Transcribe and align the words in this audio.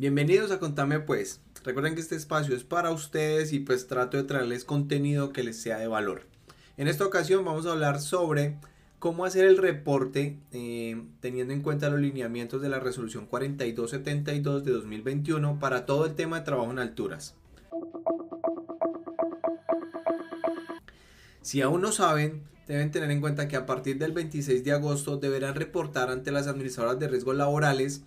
Bienvenidos 0.00 0.50
a 0.50 0.58
Contame 0.58 0.98
Pues. 1.00 1.42
Recuerden 1.62 1.94
que 1.94 2.00
este 2.00 2.16
espacio 2.16 2.56
es 2.56 2.64
para 2.64 2.90
ustedes 2.90 3.52
y 3.52 3.60
pues 3.60 3.86
trato 3.86 4.16
de 4.16 4.22
traerles 4.22 4.64
contenido 4.64 5.30
que 5.30 5.42
les 5.42 5.60
sea 5.60 5.76
de 5.76 5.88
valor. 5.88 6.22
En 6.78 6.88
esta 6.88 7.04
ocasión 7.04 7.44
vamos 7.44 7.66
a 7.66 7.72
hablar 7.72 8.00
sobre 8.00 8.56
cómo 8.98 9.26
hacer 9.26 9.44
el 9.44 9.58
reporte 9.58 10.38
eh, 10.52 11.02
teniendo 11.20 11.52
en 11.52 11.60
cuenta 11.60 11.90
los 11.90 12.00
lineamientos 12.00 12.62
de 12.62 12.70
la 12.70 12.80
resolución 12.80 13.26
4272 13.26 14.64
de 14.64 14.72
2021 14.72 15.58
para 15.58 15.84
todo 15.84 16.06
el 16.06 16.14
tema 16.14 16.38
de 16.38 16.46
trabajo 16.46 16.70
en 16.70 16.78
alturas. 16.78 17.34
Si 21.42 21.60
aún 21.60 21.82
no 21.82 21.92
saben, 21.92 22.44
deben 22.66 22.90
tener 22.90 23.10
en 23.10 23.20
cuenta 23.20 23.48
que 23.48 23.56
a 23.56 23.66
partir 23.66 23.98
del 23.98 24.12
26 24.12 24.64
de 24.64 24.72
agosto 24.72 25.18
deberán 25.18 25.56
reportar 25.56 26.08
ante 26.08 26.32
las 26.32 26.46
administradoras 26.46 26.98
de 26.98 27.08
riesgos 27.08 27.36
laborales 27.36 28.02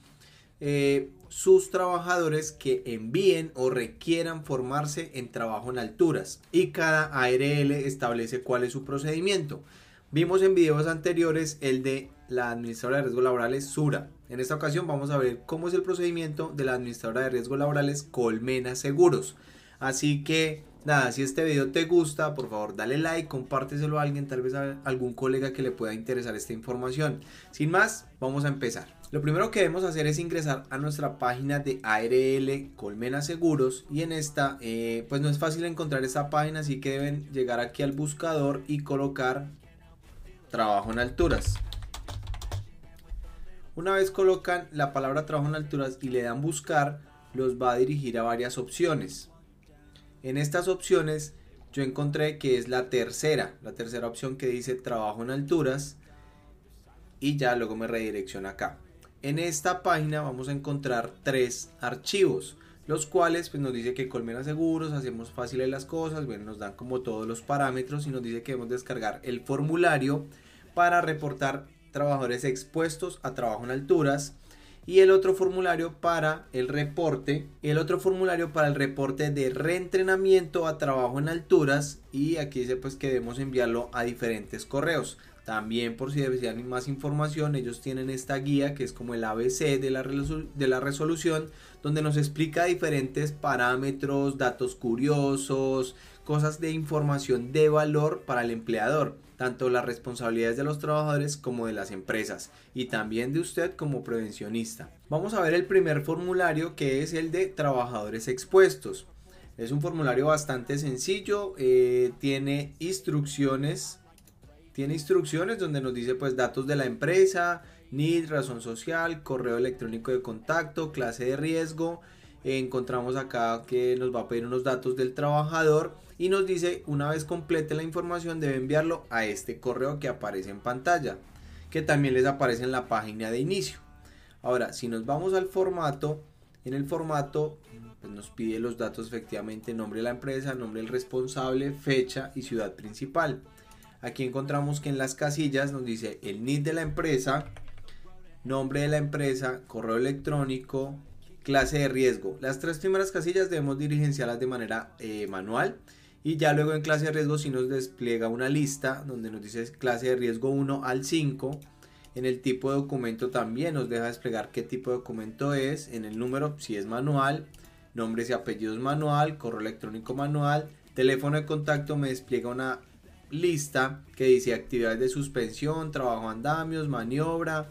eh, 0.59 1.09
sus 1.33 1.71
trabajadores 1.71 2.51
que 2.51 2.83
envíen 2.85 3.51
o 3.55 3.71
requieran 3.71 4.45
formarse 4.45 5.09
en 5.15 5.31
trabajo 5.31 5.71
en 5.71 5.79
alturas 5.79 6.39
y 6.51 6.67
cada 6.67 7.05
ARL 7.05 7.71
establece 7.71 8.43
cuál 8.43 8.63
es 8.63 8.71
su 8.71 8.85
procedimiento. 8.85 9.63
Vimos 10.11 10.43
en 10.43 10.53
videos 10.53 10.85
anteriores 10.85 11.57
el 11.61 11.81
de 11.81 12.11
la 12.29 12.51
administradora 12.51 12.97
de 12.97 13.03
riesgos 13.05 13.23
laborales 13.23 13.65
Sura. 13.65 14.11
En 14.29 14.39
esta 14.41 14.53
ocasión 14.53 14.85
vamos 14.85 15.09
a 15.09 15.17
ver 15.17 15.41
cómo 15.47 15.67
es 15.67 15.73
el 15.73 15.81
procedimiento 15.81 16.53
de 16.55 16.65
la 16.65 16.75
administradora 16.75 17.21
de 17.21 17.31
riesgos 17.31 17.57
laborales 17.57 18.03
Colmena 18.03 18.75
Seguros. 18.75 19.35
Así 19.79 20.23
que 20.23 20.63
nada, 20.85 21.11
si 21.11 21.23
este 21.23 21.43
video 21.43 21.71
te 21.71 21.85
gusta, 21.85 22.35
por 22.35 22.47
favor 22.47 22.75
dale 22.75 22.99
like, 22.99 23.27
compárteselo 23.27 23.97
a 23.97 24.03
alguien, 24.03 24.27
tal 24.27 24.43
vez 24.43 24.53
a 24.53 24.77
algún 24.83 25.15
colega 25.15 25.51
que 25.51 25.63
le 25.63 25.71
pueda 25.71 25.95
interesar 25.95 26.35
esta 26.35 26.53
información. 26.53 27.21
Sin 27.49 27.71
más, 27.71 28.05
vamos 28.19 28.45
a 28.45 28.49
empezar. 28.49 29.02
Lo 29.13 29.21
primero 29.21 29.51
que 29.51 29.59
debemos 29.59 29.83
hacer 29.83 30.07
es 30.07 30.17
ingresar 30.17 30.63
a 30.71 30.79
nuestra 30.79 31.19
página 31.19 31.59
de 31.59 31.79
ARL 31.83 32.71
Colmena 32.75 33.21
Seguros 33.21 33.85
y 33.91 34.01
en 34.01 34.11
esta 34.11 34.57
eh, 34.59 35.05
pues 35.07 35.21
no 35.21 35.29
es 35.29 35.37
fácil 35.37 35.65
encontrar 35.65 36.03
esta 36.03 36.31
página 36.31 36.61
así 36.61 36.81
que 36.81 36.93
deben 36.93 37.31
llegar 37.31 37.59
aquí 37.59 37.83
al 37.83 37.91
buscador 37.91 38.63
y 38.65 38.79
colocar 38.79 39.51
trabajo 40.49 40.91
en 40.91 40.97
alturas. 40.97 41.57
Una 43.75 43.93
vez 43.93 44.09
colocan 44.09 44.67
la 44.71 44.93
palabra 44.93 45.27
trabajo 45.27 45.47
en 45.47 45.57
alturas 45.57 45.99
y 46.01 46.09
le 46.09 46.23
dan 46.23 46.41
buscar 46.41 47.01
los 47.35 47.61
va 47.61 47.73
a 47.73 47.77
dirigir 47.77 48.17
a 48.17 48.23
varias 48.23 48.57
opciones. 48.57 49.29
En 50.23 50.37
estas 50.37 50.67
opciones 50.67 51.35
yo 51.71 51.83
encontré 51.83 52.39
que 52.39 52.57
es 52.57 52.67
la 52.67 52.89
tercera, 52.89 53.53
la 53.61 53.73
tercera 53.73 54.07
opción 54.07 54.37
que 54.37 54.47
dice 54.47 54.73
trabajo 54.73 55.21
en 55.21 55.29
alturas 55.29 55.97
y 57.19 57.37
ya 57.37 57.55
luego 57.55 57.75
me 57.75 57.85
redirecciona 57.85 58.49
acá. 58.49 58.79
En 59.23 59.39
esta 59.39 59.83
página 59.83 60.19
vamos 60.19 60.49
a 60.49 60.51
encontrar 60.51 61.13
tres 61.23 61.71
archivos, 61.79 62.57
los 62.87 63.05
cuales 63.05 63.49
pues, 63.49 63.63
nos 63.63 63.71
dice 63.71 63.93
que 63.93 64.09
Colmena 64.09 64.43
Seguros 64.43 64.91
hacemos 64.91 65.31
fáciles 65.31 65.69
las 65.69 65.85
cosas, 65.85 66.25
bueno, 66.25 66.43
nos 66.43 66.59
dan 66.59 66.73
como 66.73 66.99
todos 66.99 67.25
los 67.25 67.41
parámetros 67.41 68.05
y 68.05 68.09
nos 68.09 68.21
dice 68.21 68.43
que 68.43 68.51
debemos 68.51 68.69
descargar 68.69 69.21
el 69.23 69.39
formulario 69.39 70.25
para 70.73 70.99
reportar 70.99 71.67
trabajadores 71.93 72.43
expuestos 72.43 73.21
a 73.23 73.33
trabajo 73.33 73.63
en 73.63 73.71
alturas 73.71 74.35
y 74.85 74.99
el 74.99 75.09
otro 75.09 75.33
formulario 75.33 75.93
para 76.01 76.47
el 76.51 76.67
reporte, 76.67 77.47
el 77.61 77.77
otro 77.77 78.01
formulario 78.01 78.51
para 78.51 78.67
el 78.67 78.75
reporte 78.75 79.31
de 79.31 79.51
reentrenamiento 79.51 80.67
a 80.67 80.77
trabajo 80.77 81.19
en 81.19 81.29
alturas 81.29 82.01
y 82.11 82.35
aquí 82.35 82.59
dice 82.59 82.75
pues 82.75 82.97
que 82.97 83.07
debemos 83.07 83.39
enviarlo 83.39 83.89
a 83.93 84.03
diferentes 84.03 84.65
correos. 84.65 85.17
También 85.45 85.97
por 85.97 86.13
si 86.13 86.21
desean 86.21 86.67
más 86.69 86.87
información, 86.87 87.55
ellos 87.55 87.81
tienen 87.81 88.09
esta 88.09 88.37
guía 88.37 88.73
que 88.73 88.85
es 88.85 88.93
como 88.93 89.13
el 89.13 89.25
ABC 89.25 89.79
de 89.79 89.89
la, 89.89 90.79
resolución, 90.79 91.49
donde 91.81 92.01
nos 92.01 92.15
explica 92.15 92.63
diferentes 92.63 93.33
parámetros, 93.33 94.37
datos 94.37 94.75
curiosos, 94.75 95.95
cosas 96.23 96.61
de 96.61 96.71
información 96.71 97.51
de 97.51 97.67
valor 97.67 98.23
para 98.25 98.43
el 98.43 98.51
empleador, 98.51 99.17
tanto 99.35 99.69
las 99.69 99.83
responsabilidades 99.83 100.55
de 100.55 100.63
los 100.63 100.79
trabajadores 100.79 101.35
como 101.35 101.67
de 101.67 101.73
las 101.73 101.91
empresas 101.91 102.49
y 102.73 102.85
también 102.85 103.33
de 103.33 103.41
usted 103.41 103.75
como 103.75 104.05
prevencionista. 104.05 104.91
Vamos 105.09 105.33
a 105.33 105.41
ver 105.41 105.53
el 105.53 105.65
primer 105.65 106.03
formulario 106.03 106.77
que 106.77 107.03
es 107.03 107.13
el 107.13 107.31
de 107.31 107.47
trabajadores 107.47 108.29
expuestos. 108.29 109.07
Es 109.57 109.71
un 109.73 109.81
formulario 109.81 110.27
bastante 110.27 110.77
sencillo, 110.77 111.53
eh, 111.57 112.13
tiene 112.19 112.73
instrucciones 112.79 113.99
tiene 114.73 114.95
instrucciones 114.95 115.59
donde 115.59 115.81
nos 115.81 115.93
dice 115.93 116.15
pues 116.15 116.35
datos 116.35 116.67
de 116.67 116.75
la 116.75 116.85
empresa, 116.85 117.61
NID, 117.91 118.29
razón 118.29 118.61
social, 118.61 119.21
correo 119.23 119.57
electrónico 119.57 120.11
de 120.11 120.21
contacto, 120.21 120.91
clase 120.91 121.25
de 121.25 121.37
riesgo. 121.37 122.01
encontramos 122.43 123.15
acá 123.15 123.63
que 123.67 123.95
nos 123.97 124.13
va 124.13 124.21
a 124.21 124.27
pedir 124.27 124.45
unos 124.45 124.63
datos 124.63 124.95
del 124.95 125.13
trabajador 125.13 125.95
y 126.17 126.29
nos 126.29 126.45
dice 126.45 126.83
una 126.87 127.09
vez 127.09 127.23
complete 127.23 127.75
la 127.75 127.83
información 127.83 128.39
debe 128.39 128.55
enviarlo 128.55 129.05
a 129.09 129.25
este 129.25 129.59
correo 129.59 129.99
que 129.99 130.07
aparece 130.07 130.49
en 130.49 130.59
pantalla, 130.59 131.17
que 131.69 131.81
también 131.83 132.15
les 132.15 132.25
aparece 132.25 132.63
en 132.63 132.71
la 132.71 132.87
página 132.87 133.29
de 133.29 133.39
inicio. 133.39 133.79
Ahora, 134.41 134.73
si 134.73 134.87
nos 134.87 135.05
vamos 135.05 135.33
al 135.35 135.45
formato, 135.45 136.23
en 136.65 136.73
el 136.73 136.85
formato 136.85 137.59
pues, 138.01 138.11
nos 138.11 138.29
pide 138.29 138.59
los 138.59 138.77
datos 138.77 139.07
efectivamente, 139.07 139.73
nombre 139.73 139.99
de 139.99 140.03
la 140.03 140.09
empresa, 140.09 140.55
nombre 140.55 140.81
del 140.81 140.91
responsable, 140.91 141.71
fecha 141.71 142.31
y 142.35 142.41
ciudad 142.41 142.73
principal. 142.73 143.41
Aquí 144.03 144.23
encontramos 144.23 144.81
que 144.81 144.89
en 144.89 144.97
las 144.97 145.15
casillas 145.15 145.71
nos 145.71 145.85
dice 145.85 146.19
el 146.23 146.43
NID 146.43 146.59
de 146.59 146.73
la 146.73 146.81
empresa, 146.81 147.45
nombre 148.43 148.81
de 148.81 148.89
la 148.89 148.97
empresa, 148.97 149.61
correo 149.65 149.95
electrónico, 149.95 150.99
clase 151.41 151.79
de 151.79 151.87
riesgo. 151.87 152.37
Las 152.41 152.59
tres 152.59 152.79
primeras 152.79 153.13
casillas 153.13 153.49
debemos 153.49 153.77
dirigenciarlas 153.79 154.41
de 154.41 154.45
manera 154.45 154.91
eh, 154.99 155.25
manual 155.27 155.77
y 156.21 156.35
ya 156.35 156.51
luego 156.51 156.73
en 156.73 156.81
clase 156.81 157.05
de 157.05 157.11
riesgo 157.13 157.37
si 157.37 157.49
nos 157.49 157.69
despliega 157.69 158.27
una 158.27 158.49
lista 158.49 159.05
donde 159.07 159.31
nos 159.31 159.41
dice 159.41 159.71
clase 159.71 160.07
de 160.07 160.17
riesgo 160.17 160.49
1 160.49 160.83
al 160.83 161.05
5. 161.05 161.61
En 162.15 162.25
el 162.25 162.41
tipo 162.41 162.71
de 162.71 162.75
documento 162.75 163.29
también 163.29 163.73
nos 163.75 163.87
deja 163.87 164.07
desplegar 164.07 164.51
qué 164.51 164.63
tipo 164.63 164.91
de 164.91 164.97
documento 164.97 165.53
es, 165.53 165.87
en 165.87 166.03
el 166.03 166.19
número 166.19 166.55
si 166.59 166.75
es 166.75 166.85
manual, 166.85 167.45
nombres 167.93 168.29
y 168.29 168.33
apellidos 168.33 168.79
manual, 168.79 169.37
correo 169.37 169.61
electrónico 169.61 170.13
manual, 170.13 170.67
teléfono 170.93 171.37
de 171.37 171.45
contacto 171.45 171.95
me 171.95 172.09
despliega 172.09 172.49
una 172.49 172.81
lista 173.33 174.01
que 174.15 174.25
dice 174.25 174.53
actividades 174.53 174.99
de 174.99 175.09
suspensión, 175.09 175.91
trabajo 175.91 176.29
andamios, 176.29 176.87
maniobra. 176.87 177.67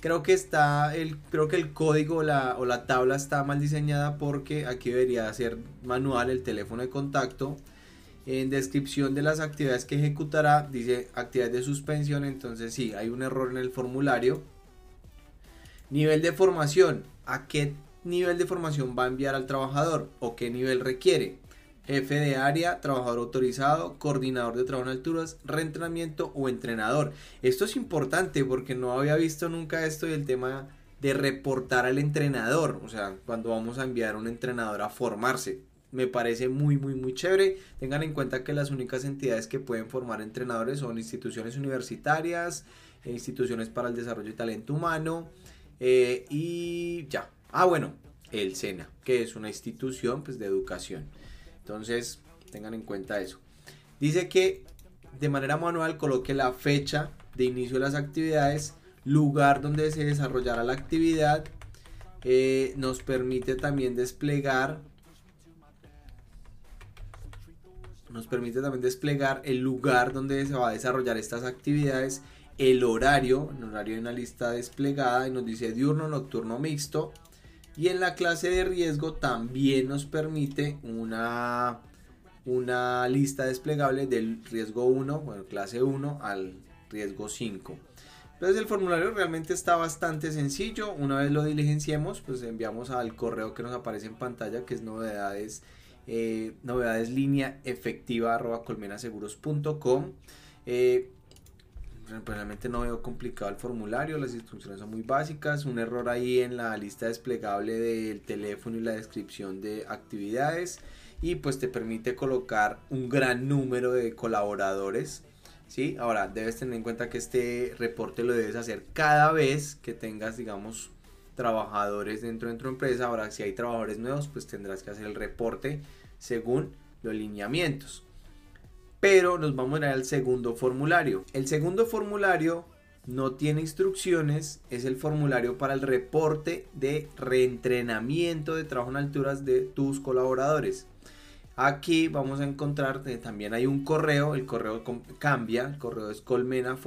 Creo 0.00 0.22
que 0.22 0.34
está 0.34 0.94
el, 0.94 1.16
creo 1.30 1.48
que 1.48 1.56
el 1.56 1.72
código 1.72 2.22
la, 2.22 2.56
o 2.58 2.66
la 2.66 2.86
tabla 2.86 3.16
está 3.16 3.42
mal 3.44 3.60
diseñada 3.60 4.18
porque 4.18 4.66
aquí 4.66 4.90
debería 4.90 5.32
ser 5.32 5.56
manual 5.84 6.28
el 6.28 6.42
teléfono 6.42 6.82
de 6.82 6.90
contacto. 6.90 7.56
En 8.26 8.50
descripción 8.50 9.14
de 9.14 9.22
las 9.22 9.40
actividades 9.40 9.84
que 9.84 9.96
ejecutará 9.96 10.66
dice 10.70 11.08
actividades 11.14 11.54
de 11.54 11.62
suspensión, 11.62 12.24
entonces 12.24 12.74
sí, 12.74 12.92
hay 12.94 13.08
un 13.08 13.22
error 13.22 13.50
en 13.50 13.58
el 13.58 13.70
formulario. 13.70 14.42
Nivel 15.90 16.22
de 16.22 16.32
formación, 16.32 17.04
¿a 17.26 17.46
qué 17.46 17.74
nivel 18.02 18.36
de 18.36 18.46
formación 18.46 18.96
va 18.98 19.04
a 19.04 19.08
enviar 19.08 19.34
al 19.34 19.46
trabajador 19.46 20.08
o 20.20 20.36
qué 20.36 20.50
nivel 20.50 20.80
requiere? 20.80 21.36
Jefe 21.86 22.14
de 22.14 22.36
área, 22.36 22.80
trabajador 22.80 23.18
autorizado, 23.18 23.98
coordinador 23.98 24.56
de 24.56 24.64
trabajo 24.64 24.90
en 24.90 24.96
alturas, 24.96 25.36
reentrenamiento 25.44 26.32
o 26.34 26.48
entrenador. 26.48 27.12
Esto 27.42 27.64
es 27.64 27.76
importante 27.76 28.44
porque 28.44 28.74
no 28.74 28.92
había 28.92 29.16
visto 29.16 29.48
nunca 29.48 29.86
esto 29.86 30.08
y 30.08 30.12
el 30.12 30.24
tema 30.24 30.68
de 31.00 31.12
reportar 31.12 31.84
al 31.84 31.98
entrenador, 31.98 32.80
o 32.82 32.88
sea, 32.88 33.16
cuando 33.26 33.50
vamos 33.50 33.78
a 33.78 33.84
enviar 33.84 34.14
a 34.14 34.18
un 34.18 34.26
entrenador 34.26 34.80
a 34.82 34.88
formarse. 34.88 35.60
Me 35.92 36.06
parece 36.06 36.48
muy, 36.48 36.76
muy, 36.76 36.94
muy 36.94 37.14
chévere. 37.14 37.58
Tengan 37.78 38.02
en 38.02 38.14
cuenta 38.14 38.42
que 38.42 38.52
las 38.52 38.70
únicas 38.70 39.04
entidades 39.04 39.46
que 39.46 39.60
pueden 39.60 39.88
formar 39.88 40.22
entrenadores 40.22 40.80
son 40.80 40.98
instituciones 40.98 41.56
universitarias, 41.56 42.64
e 43.04 43.12
instituciones 43.12 43.68
para 43.68 43.88
el 43.88 43.96
desarrollo 43.96 44.30
de 44.30 44.36
talento 44.36 44.74
humano 44.74 45.28
eh, 45.80 46.24
y 46.30 47.06
ya. 47.08 47.30
Ah, 47.52 47.66
bueno, 47.66 47.94
el 48.32 48.56
SENA, 48.56 48.88
que 49.04 49.22
es 49.22 49.36
una 49.36 49.48
institución 49.48 50.24
pues, 50.24 50.38
de 50.38 50.46
educación. 50.46 51.04
Entonces, 51.64 52.20
tengan 52.52 52.74
en 52.74 52.82
cuenta 52.82 53.22
eso. 53.22 53.40
Dice 53.98 54.28
que 54.28 54.64
de 55.18 55.30
manera 55.30 55.56
manual 55.56 55.96
coloque 55.96 56.34
la 56.34 56.52
fecha 56.52 57.10
de 57.34 57.44
inicio 57.44 57.74
de 57.74 57.80
las 57.80 57.94
actividades, 57.94 58.74
lugar 59.04 59.62
donde 59.62 59.90
se 59.90 60.04
desarrollará 60.04 60.62
la 60.62 60.74
actividad. 60.74 61.44
Eh, 62.22 62.74
nos 62.76 63.02
permite 63.02 63.54
también 63.54 63.94
desplegar 63.94 64.80
nos 68.10 68.28
permite 68.28 68.62
también 68.62 68.80
desplegar 68.80 69.42
el 69.44 69.58
lugar 69.58 70.12
donde 70.12 70.46
se 70.46 70.54
va 70.54 70.68
a 70.68 70.72
desarrollar 70.72 71.16
estas 71.16 71.42
actividades, 71.42 72.22
el 72.58 72.84
horario, 72.84 73.50
el 73.58 73.64
horario 73.64 73.94
de 73.94 74.00
una 74.00 74.12
lista 74.12 74.52
desplegada 74.52 75.26
y 75.26 75.32
nos 75.32 75.44
dice 75.44 75.72
diurno, 75.72 76.06
nocturno, 76.08 76.60
mixto, 76.60 77.12
y 77.76 77.88
en 77.88 78.00
la 78.00 78.14
clase 78.14 78.50
de 78.50 78.64
riesgo 78.64 79.14
también 79.14 79.88
nos 79.88 80.04
permite 80.04 80.78
una, 80.82 81.80
una 82.44 83.08
lista 83.08 83.46
desplegable 83.46 84.06
del 84.06 84.44
riesgo 84.44 84.84
1, 84.84 85.20
bueno, 85.20 85.44
clase 85.44 85.82
1 85.82 86.18
al 86.22 86.54
riesgo 86.90 87.28
5. 87.28 87.76
Entonces 88.34 88.58
el 88.58 88.66
formulario 88.66 89.12
realmente 89.12 89.54
está 89.54 89.76
bastante 89.76 90.30
sencillo. 90.30 90.92
Una 90.92 91.16
vez 91.18 91.30
lo 91.30 91.44
diligenciemos, 91.44 92.20
pues 92.20 92.42
enviamos 92.42 92.90
al 92.90 93.16
correo 93.16 93.54
que 93.54 93.62
nos 93.62 93.72
aparece 93.72 94.06
en 94.06 94.16
pantalla, 94.16 94.66
que 94.66 94.74
es 94.74 94.82
novedades, 94.82 95.62
eh, 96.06 96.52
novedades 96.62 97.10
línea 97.10 97.60
efectiva 97.64 98.34
arroba 98.34 98.64
colmenaseguros.com. 98.64 100.12
Eh, 100.66 101.10
realmente 102.24 102.68
no 102.68 102.80
veo 102.80 103.02
complicado 103.02 103.50
el 103.50 103.56
formulario, 103.56 104.18
las 104.18 104.34
instrucciones 104.34 104.80
son 104.80 104.90
muy 104.90 105.02
básicas, 105.02 105.64
un 105.64 105.78
error 105.78 106.08
ahí 106.08 106.40
en 106.40 106.56
la 106.56 106.76
lista 106.76 107.06
desplegable 107.06 107.78
del 107.78 108.20
teléfono 108.20 108.76
y 108.76 108.80
la 108.80 108.92
descripción 108.92 109.60
de 109.60 109.86
actividades 109.88 110.80
y 111.22 111.36
pues 111.36 111.58
te 111.58 111.68
permite 111.68 112.14
colocar 112.14 112.80
un 112.90 113.08
gran 113.08 113.48
número 113.48 113.92
de 113.92 114.14
colaboradores 114.14 115.22
¿sí? 115.66 115.96
Ahora, 115.98 116.28
debes 116.28 116.56
tener 116.56 116.74
en 116.74 116.82
cuenta 116.82 117.08
que 117.08 117.18
este 117.18 117.74
reporte 117.78 118.22
lo 118.22 118.32
debes 118.32 118.56
hacer 118.56 118.84
cada 118.92 119.32
vez 119.32 119.76
que 119.76 119.92
tengas, 119.92 120.36
digamos, 120.36 120.90
trabajadores 121.34 122.22
dentro 122.22 122.48
de 122.48 122.56
tu 122.56 122.68
empresa. 122.68 123.06
Ahora, 123.06 123.30
si 123.30 123.42
hay 123.42 123.52
trabajadores 123.52 123.98
nuevos, 123.98 124.28
pues 124.28 124.46
tendrás 124.46 124.82
que 124.82 124.90
hacer 124.90 125.06
el 125.06 125.14
reporte 125.14 125.80
según 126.18 126.74
los 127.02 127.14
lineamientos. 127.14 128.04
Pero 129.04 129.36
nos 129.36 129.54
vamos 129.54 129.82
a 129.82 129.84
ir 129.84 129.92
al 129.92 130.06
segundo 130.06 130.56
formulario. 130.56 131.26
El 131.34 131.46
segundo 131.46 131.84
formulario 131.84 132.64
no 133.06 133.32
tiene 133.32 133.60
instrucciones, 133.60 134.62
es 134.70 134.86
el 134.86 134.96
formulario 134.96 135.58
para 135.58 135.74
el 135.74 135.82
reporte 135.82 136.66
de 136.72 137.10
reentrenamiento 137.18 138.54
de 138.54 138.64
trabajo 138.64 138.92
en 138.92 138.96
alturas 138.96 139.44
de 139.44 139.60
tus 139.60 140.00
colaboradores. 140.00 140.86
Aquí 141.54 142.08
vamos 142.08 142.40
a 142.40 142.44
encontrar, 142.44 143.02
eh, 143.04 143.18
también 143.18 143.52
hay 143.52 143.66
un 143.66 143.84
correo, 143.84 144.36
el 144.36 144.46
correo 144.46 144.82
cambia, 145.18 145.66
el 145.66 145.76
correo 145.76 146.10
es 146.10 146.22
colmena. 146.22 146.78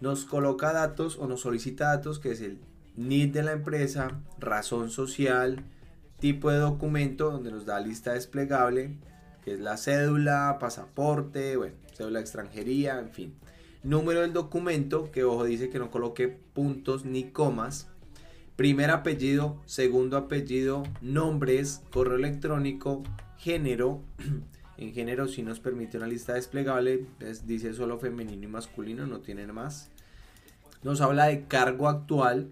Nos 0.00 0.24
coloca 0.26 0.72
datos 0.72 1.18
o 1.18 1.26
nos 1.26 1.40
solicita 1.40 1.86
datos 1.86 2.20
que 2.20 2.30
es 2.30 2.40
el 2.40 2.60
NID 2.96 3.32
de 3.32 3.42
la 3.42 3.50
empresa, 3.50 4.20
razón 4.38 4.90
social, 4.90 5.64
tipo 6.22 6.52
de 6.52 6.58
documento 6.58 7.32
donde 7.32 7.50
nos 7.50 7.66
da 7.66 7.80
lista 7.80 8.12
desplegable, 8.12 8.96
que 9.44 9.54
es 9.54 9.60
la 9.60 9.76
cédula, 9.76 10.56
pasaporte, 10.60 11.56
bueno, 11.56 11.74
cédula 11.94 12.20
de 12.20 12.22
extranjería, 12.22 13.00
en 13.00 13.10
fin. 13.10 13.34
Número 13.82 14.20
del 14.20 14.32
documento, 14.32 15.10
que 15.10 15.24
ojo 15.24 15.42
dice 15.42 15.68
que 15.68 15.80
no 15.80 15.90
coloque 15.90 16.28
puntos 16.28 17.04
ni 17.04 17.24
comas 17.24 17.88
primer 18.54 18.90
apellido, 18.90 19.60
segundo 19.66 20.16
apellido, 20.16 20.84
nombres, 21.00 21.82
correo 21.90 22.14
electrónico, 22.14 23.02
género. 23.36 24.00
En 24.78 24.92
género 24.94 25.28
si 25.28 25.42
nos 25.42 25.60
permite 25.60 25.96
una 25.96 26.08
lista 26.08 26.32
desplegable, 26.34 27.06
dice 27.44 27.72
solo 27.72 27.98
femenino 28.00 28.44
y 28.44 28.48
masculino, 28.48 29.06
no 29.06 29.20
tienen 29.20 29.54
más. 29.54 29.90
Nos 30.82 31.00
habla 31.00 31.26
de 31.26 31.44
cargo 31.44 31.88
actual, 31.88 32.48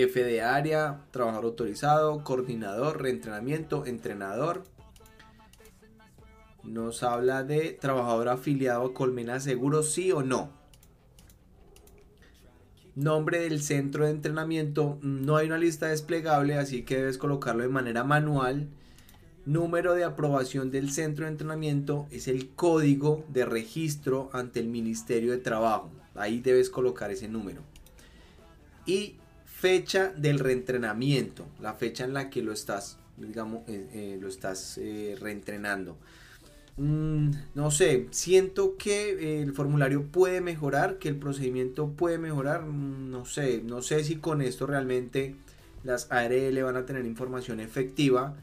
jefe 0.00 0.24
de 0.24 0.42
área, 0.42 1.04
trabajador 1.10 1.46
autorizado, 1.46 2.24
coordinador, 2.24 3.02
reentrenamiento, 3.02 3.86
entrenador. 3.86 4.64
Nos 6.62 7.02
habla 7.02 7.44
de 7.44 7.72
trabajador 7.72 8.28
afiliado 8.28 8.86
a 8.86 8.94
Colmena 8.94 9.40
Seguro, 9.40 9.82
sí 9.82 10.12
o 10.12 10.22
no 10.22 10.58
nombre 12.98 13.38
del 13.38 13.62
centro 13.62 14.04
de 14.04 14.10
entrenamiento, 14.10 14.98
no 15.02 15.36
hay 15.36 15.46
una 15.46 15.56
lista 15.56 15.86
desplegable, 15.86 16.58
así 16.58 16.82
que 16.82 16.96
debes 16.96 17.16
colocarlo 17.16 17.62
de 17.62 17.68
manera 17.68 18.02
manual. 18.02 18.68
Número 19.46 19.94
de 19.94 20.04
aprobación 20.04 20.70
del 20.70 20.90
centro 20.90 21.24
de 21.24 21.30
entrenamiento 21.30 22.08
es 22.10 22.26
el 22.26 22.50
código 22.50 23.24
de 23.28 23.46
registro 23.46 24.30
ante 24.32 24.58
el 24.58 24.66
Ministerio 24.66 25.30
de 25.30 25.38
Trabajo. 25.38 25.90
Ahí 26.16 26.40
debes 26.40 26.70
colocar 26.70 27.12
ese 27.12 27.28
número. 27.28 27.62
Y 28.84 29.16
fecha 29.58 30.12
del 30.16 30.38
reentrenamiento, 30.38 31.44
la 31.60 31.74
fecha 31.74 32.04
en 32.04 32.14
la 32.14 32.30
que 32.30 32.42
lo 32.42 32.52
estás, 32.52 32.96
digamos, 33.16 33.68
eh, 33.68 33.88
eh, 33.92 34.18
lo 34.20 34.28
estás 34.28 34.78
eh, 34.78 35.16
reentrenando. 35.20 35.96
Mm, 36.76 37.30
no 37.56 37.72
sé, 37.72 38.06
siento 38.12 38.76
que 38.76 39.42
el 39.42 39.52
formulario 39.52 40.04
puede 40.04 40.40
mejorar, 40.40 40.98
que 40.98 41.08
el 41.08 41.16
procedimiento 41.16 41.88
puede 41.88 42.18
mejorar, 42.18 42.66
mm, 42.66 43.10
no 43.10 43.24
sé, 43.24 43.60
no 43.64 43.82
sé 43.82 44.04
si 44.04 44.16
con 44.16 44.42
esto 44.42 44.64
realmente 44.64 45.34
las 45.82 46.06
ARL 46.12 46.62
van 46.62 46.76
a 46.76 46.86
tener 46.86 47.04
información 47.04 47.58
efectiva, 47.58 48.36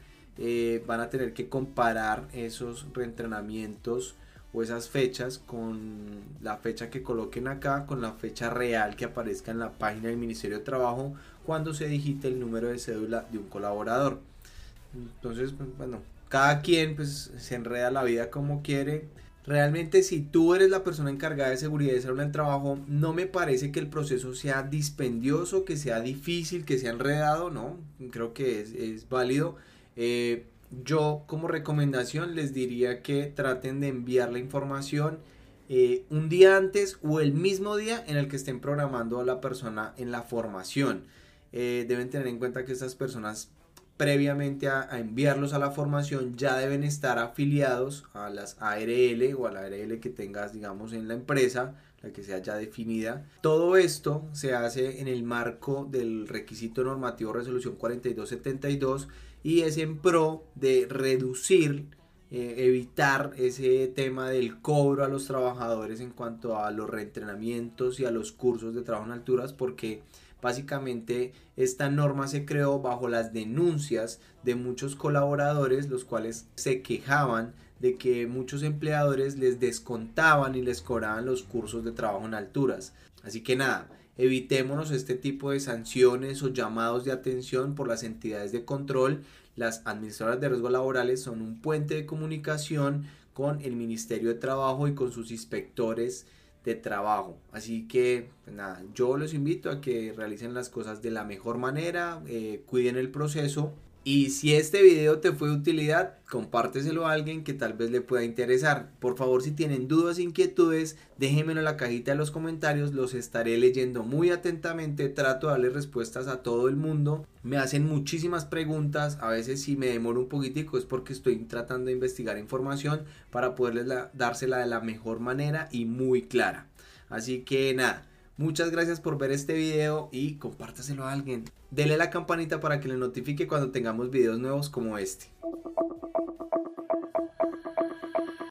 van 0.86 1.00
a 1.00 1.08
tener 1.08 1.32
que 1.32 1.48
comparar 1.48 2.28
esos 2.34 2.86
reentrenamientos 2.92 4.16
o 4.52 4.62
esas 4.62 4.88
fechas 4.88 5.38
con 5.38 6.20
la 6.40 6.56
fecha 6.56 6.88
que 6.90 7.02
coloquen 7.02 7.48
acá, 7.48 7.86
con 7.86 8.00
la 8.00 8.12
fecha 8.12 8.50
real 8.50 8.96
que 8.96 9.04
aparezca 9.04 9.50
en 9.50 9.58
la 9.58 9.72
página 9.72 10.08
del 10.08 10.16
Ministerio 10.16 10.58
de 10.58 10.64
Trabajo 10.64 11.14
cuando 11.44 11.74
se 11.74 11.88
digite 11.88 12.28
el 12.28 12.40
número 12.40 12.68
de 12.68 12.78
cédula 12.78 13.26
de 13.30 13.38
un 13.38 13.48
colaborador. 13.48 14.20
Entonces, 14.94 15.52
pues, 15.52 15.68
bueno, 15.76 16.00
cada 16.28 16.60
quien 16.62 16.96
pues 16.96 17.30
se 17.38 17.54
enreda 17.54 17.90
la 17.90 18.04
vida 18.04 18.30
como 18.30 18.62
quiere. 18.62 19.04
Realmente 19.46 20.02
si 20.02 20.22
tú 20.22 20.54
eres 20.54 20.70
la 20.70 20.82
persona 20.82 21.10
encargada 21.10 21.50
de 21.50 21.56
seguridad 21.56 21.94
y 21.94 22.00
salud 22.00 22.20
en 22.20 22.32
trabajo, 22.32 22.80
no 22.88 23.12
me 23.12 23.26
parece 23.26 23.70
que 23.70 23.78
el 23.78 23.88
proceso 23.88 24.34
sea 24.34 24.64
dispendioso, 24.64 25.64
que 25.64 25.76
sea 25.76 26.00
difícil, 26.00 26.64
que 26.64 26.78
sea 26.78 26.90
enredado, 26.90 27.50
no, 27.50 27.78
creo 28.10 28.34
que 28.34 28.60
es, 28.60 29.08
válido. 29.08 29.56
Eh, 29.94 30.46
yo 30.70 31.24
como 31.26 31.48
recomendación 31.48 32.34
les 32.34 32.52
diría 32.52 33.02
que 33.02 33.26
traten 33.26 33.80
de 33.80 33.88
enviar 33.88 34.32
la 34.32 34.38
información 34.38 35.18
eh, 35.68 36.04
un 36.10 36.28
día 36.28 36.56
antes 36.56 36.98
o 37.02 37.20
el 37.20 37.32
mismo 37.32 37.76
día 37.76 38.04
en 38.06 38.16
el 38.16 38.28
que 38.28 38.36
estén 38.36 38.60
programando 38.60 39.20
a 39.20 39.24
la 39.24 39.40
persona 39.40 39.94
en 39.96 40.12
la 40.12 40.22
formación. 40.22 41.04
Eh, 41.52 41.86
deben 41.88 42.10
tener 42.10 42.26
en 42.28 42.38
cuenta 42.38 42.64
que 42.64 42.72
estas 42.72 42.94
personas 42.94 43.50
previamente 43.96 44.68
a, 44.68 44.98
enviarlos 44.98 45.52
a 45.54 45.58
la 45.58 45.70
formación 45.70 46.36
ya 46.36 46.56
deben 46.58 46.84
estar 46.84 47.18
afiliados 47.18 48.04
a 48.12 48.28
las 48.28 48.56
ARL 48.60 49.34
o 49.38 49.46
a 49.46 49.52
la 49.52 49.60
ARL 49.60 50.00
que 50.00 50.10
tengas 50.10 50.52
digamos 50.52 50.92
en 50.92 51.08
la 51.08 51.14
empresa 51.14 51.74
la 52.02 52.12
que 52.12 52.22
sea 52.22 52.38
ya 52.38 52.56
definida 52.56 53.24
todo 53.40 53.76
esto 53.76 54.28
se 54.32 54.54
hace 54.54 55.00
en 55.00 55.08
el 55.08 55.22
marco 55.22 55.88
del 55.90 56.28
requisito 56.28 56.84
normativo 56.84 57.32
resolución 57.32 57.76
4272 57.76 59.08
y 59.46 59.62
es 59.62 59.76
en 59.76 59.98
pro 59.98 60.42
de 60.56 60.88
reducir 60.90 61.86
eh, 62.32 62.54
evitar 62.58 63.32
ese 63.36 63.86
tema 63.86 64.28
del 64.28 64.60
cobro 64.60 65.04
a 65.04 65.08
los 65.08 65.26
trabajadores 65.26 66.00
en 66.00 66.10
cuanto 66.10 66.58
a 66.58 66.72
los 66.72 66.90
reentrenamientos 66.90 68.00
y 68.00 68.06
a 68.06 68.10
los 68.10 68.32
cursos 68.32 68.74
de 68.74 68.82
trabajo 68.82 69.06
en 69.06 69.12
alturas 69.12 69.52
porque 69.52 70.02
Básicamente 70.42 71.32
esta 71.56 71.88
norma 71.88 72.28
se 72.28 72.44
creó 72.44 72.80
bajo 72.80 73.08
las 73.08 73.32
denuncias 73.32 74.20
de 74.42 74.54
muchos 74.54 74.94
colaboradores 74.94 75.88
los 75.88 76.04
cuales 76.04 76.46
se 76.56 76.82
quejaban 76.82 77.54
de 77.80 77.96
que 77.96 78.26
muchos 78.26 78.62
empleadores 78.62 79.38
les 79.38 79.60
descontaban 79.60 80.54
y 80.54 80.62
les 80.62 80.82
cobraban 80.82 81.26
los 81.26 81.42
cursos 81.42 81.84
de 81.84 81.92
trabajo 81.92 82.26
en 82.26 82.34
alturas. 82.34 82.92
Así 83.24 83.42
que 83.42 83.56
nada, 83.56 83.88
evitémonos 84.18 84.90
este 84.90 85.14
tipo 85.14 85.50
de 85.50 85.60
sanciones 85.60 86.42
o 86.42 86.48
llamados 86.48 87.04
de 87.04 87.12
atención 87.12 87.74
por 87.74 87.88
las 87.88 88.02
entidades 88.02 88.52
de 88.52 88.64
control. 88.64 89.22
Las 89.56 89.82
administradoras 89.86 90.40
de 90.40 90.48
riesgos 90.48 90.72
laborales 90.72 91.22
son 91.22 91.42
un 91.42 91.60
puente 91.60 91.94
de 91.94 92.06
comunicación 92.06 93.06
con 93.32 93.60
el 93.62 93.76
Ministerio 93.76 94.28
de 94.28 94.40
Trabajo 94.40 94.88
y 94.88 94.94
con 94.94 95.12
sus 95.12 95.30
inspectores 95.30 96.26
de 96.64 96.74
trabajo. 96.74 97.38
Así 97.52 97.86
que 97.86 98.28
pues 98.44 98.56
nada, 98.56 98.82
yo 98.94 99.16
los 99.16 99.34
invito 99.34 99.70
a 99.70 99.80
que 99.80 100.12
realicen 100.16 100.54
las 100.54 100.68
cosas 100.68 101.00
de 101.00 101.10
la 101.10 101.24
mejor 101.24 101.58
manera, 101.58 102.22
eh, 102.26 102.62
cuiden 102.66 102.96
el 102.96 103.10
proceso 103.10 103.72
y 104.06 104.30
si 104.30 104.54
este 104.54 104.84
video 104.84 105.18
te 105.18 105.32
fue 105.32 105.48
de 105.48 105.56
utilidad, 105.56 106.14
compárteselo 106.30 107.08
a 107.08 107.12
alguien 107.12 107.42
que 107.42 107.54
tal 107.54 107.72
vez 107.72 107.90
le 107.90 108.00
pueda 108.00 108.22
interesar. 108.22 108.92
Por 109.00 109.16
favor, 109.16 109.42
si 109.42 109.50
tienen 109.50 109.88
dudas 109.88 110.20
inquietudes, 110.20 110.96
déjenmelo 111.18 111.58
en 111.58 111.64
la 111.64 111.76
cajita 111.76 112.12
de 112.12 112.16
los 112.16 112.30
comentarios, 112.30 112.94
los 112.94 113.14
estaré 113.14 113.58
leyendo 113.58 114.04
muy 114.04 114.30
atentamente. 114.30 115.08
Trato 115.08 115.48
de 115.48 115.54
darle 115.54 115.70
respuestas 115.70 116.28
a 116.28 116.44
todo 116.44 116.68
el 116.68 116.76
mundo. 116.76 117.26
Me 117.42 117.56
hacen 117.56 117.84
muchísimas 117.84 118.44
preguntas, 118.44 119.18
a 119.20 119.30
veces 119.30 119.62
si 119.62 119.76
me 119.76 119.88
demoro 119.88 120.20
un 120.20 120.28
poquitico 120.28 120.78
es 120.78 120.84
porque 120.84 121.12
estoy 121.12 121.38
tratando 121.38 121.86
de 121.86 121.94
investigar 121.94 122.38
información 122.38 123.02
para 123.32 123.56
poderles 123.56 123.88
dársela 124.12 124.58
de 124.58 124.66
la 124.66 124.80
mejor 124.80 125.18
manera 125.18 125.68
y 125.72 125.84
muy 125.84 126.22
clara. 126.22 126.68
Así 127.08 127.40
que 127.40 127.74
nada. 127.74 128.06
Muchas 128.38 128.70
gracias 128.70 129.00
por 129.00 129.16
ver 129.16 129.30
este 129.30 129.54
video 129.54 130.10
y 130.12 130.34
compártaselo 130.34 131.04
a 131.04 131.12
alguien. 131.12 131.44
Dele 131.70 131.96
la 131.96 132.10
campanita 132.10 132.60
para 132.60 132.80
que 132.80 132.88
le 132.88 132.98
notifique 132.98 133.46
cuando 133.46 133.70
tengamos 133.70 134.10
videos 134.10 134.38
nuevos 134.38 134.68
como 134.68 134.98
este. 134.98 135.26